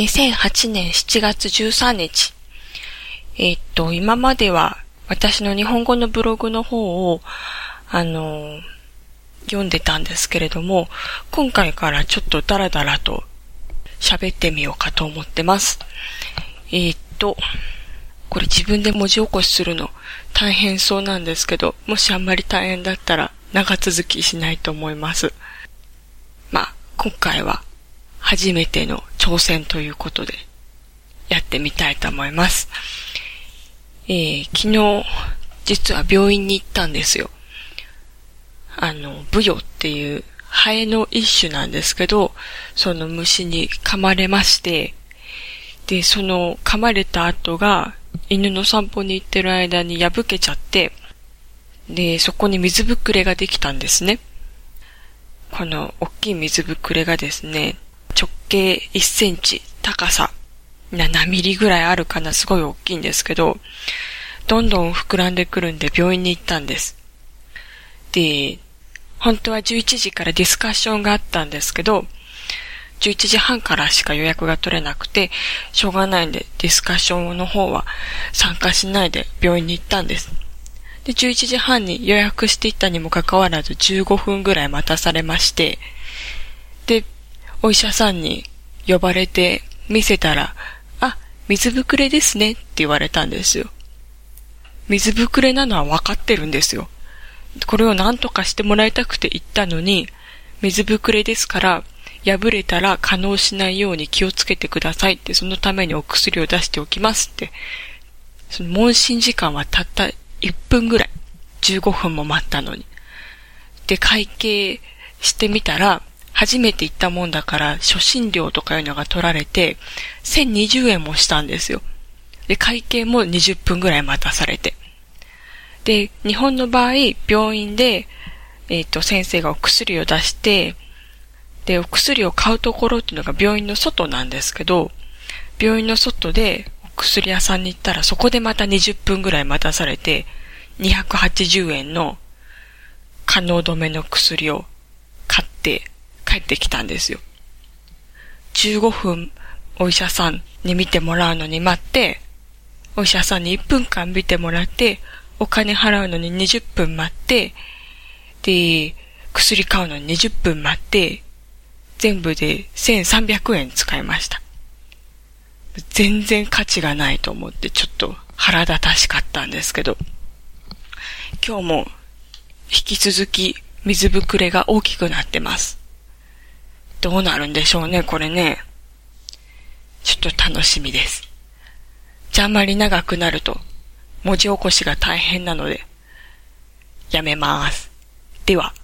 [0.00, 2.32] 2008年7月13日。
[3.36, 7.20] え、っと、今までは私の日本語のブログの方を、
[7.90, 8.60] あの、
[9.42, 10.88] 読んでたんですけれども、
[11.30, 13.24] 今回からちょっとダラダラと
[14.00, 15.78] 喋ってみようかと思ってます。
[16.72, 17.36] え、っと、
[18.30, 19.90] これ自分で文字起こしするの
[20.32, 25.34] 大変そうなんですけど、もしあんまり大変だったら長続きしないと思います。
[26.50, 27.62] まあ、今回は
[28.30, 30.34] 初めての挑戦ということで
[31.28, 32.68] やってみたいと思います。
[34.06, 35.04] えー、昨日、
[35.64, 37.28] 実は病院に行ったんですよ。
[38.76, 42.30] あの、ブヨっていうハエの一種なんですけど、
[42.76, 44.94] その虫に噛まれまして、
[45.88, 47.96] で、その噛まれた後が
[48.28, 50.92] 犬の散歩に行ってる間に破けちゃって、
[51.88, 54.20] で、そこに水ぶくれができたんですね。
[55.50, 57.76] この大きい水ぶくれがですね、
[58.50, 60.32] 径1センチ、高さ
[60.92, 63.58] 7ミリぐらいあるかな、すごい大きいんですけど、
[64.48, 66.98] どんどん膨らんでくるんで病院に行ったんです。
[68.10, 68.58] で、
[69.20, 72.06] 本当は11時からディスカッションがあったんですけど、
[72.98, 75.30] 11時半からしか予約が取れなくて、
[75.72, 77.86] しょうがないんでディスカッションの方は
[78.32, 80.28] 参加しないで病院に行ったんです。
[81.04, 85.78] で、11時半に予約していったにもかかわらず15分ぐらい待たされまして、
[86.86, 87.04] で、
[87.62, 88.44] お医者さんに
[88.86, 90.54] 呼ばれて見せたら、
[91.00, 93.70] あ水ぶくれですねって言われたんですよ。
[94.88, 96.88] 水ぶくれなのは分かってるんですよ。
[97.66, 100.08] これを何とかしてもらいたくて言ったのに、
[100.62, 101.84] 水ぶくれですから、
[102.24, 107.52] 破れたら可能しないように気をつけてくださいって、そのためにお薬を出しておきますって。
[108.50, 110.04] その問診時間はたった
[110.40, 111.10] 1分ぐらい。
[111.62, 112.84] 15分も待ったのに。
[113.86, 114.80] で、会計
[115.20, 116.02] してみたら、
[116.40, 119.76] 初めて行ったもんだから、初診料とかいうのが取られて、
[120.24, 121.82] 1020円もしたんですよ。
[122.48, 124.74] で、会計も20分ぐらい待たされて。
[125.84, 126.94] で、日本の場合、
[127.28, 128.08] 病院で、
[128.70, 130.76] えっ、ー、と、先生がお薬を出して、
[131.66, 134.90] で、お薬を買うところっていうのが病院の外なんですけど、
[135.58, 140.24] 病院の外でお薬屋さんに行ったらそこでまた20分ぐらい待たされて、
[140.78, 142.16] 280円の
[143.26, 144.64] 可能止めの薬を
[145.26, 145.82] 買って
[146.30, 147.18] 帰ってきたんですよ。
[148.54, 149.32] 15分
[149.80, 152.20] お医者さんに見てもらうのに待って、
[152.96, 155.00] お医者さんに1分間見てもらって、
[155.40, 157.52] お金払うのに20分待って、
[158.42, 158.94] で、
[159.32, 161.22] 薬買うのに20分待って、
[161.98, 164.40] 全部で1300円使いました。
[165.90, 169.96] 全然価値がないと思ってちょっと腹立たしかったんですけど、
[171.46, 171.86] 今日も
[172.70, 175.79] 引き続き水ぶくれが大きくなってます。
[177.00, 178.58] どうなるんでしょうね、これね。
[180.02, 181.28] ちょっと楽しみです。
[182.32, 183.58] じゃあんまり長くなると、
[184.22, 185.86] 文字起こしが大変なので、
[187.10, 187.90] やめます。
[188.44, 188.74] では。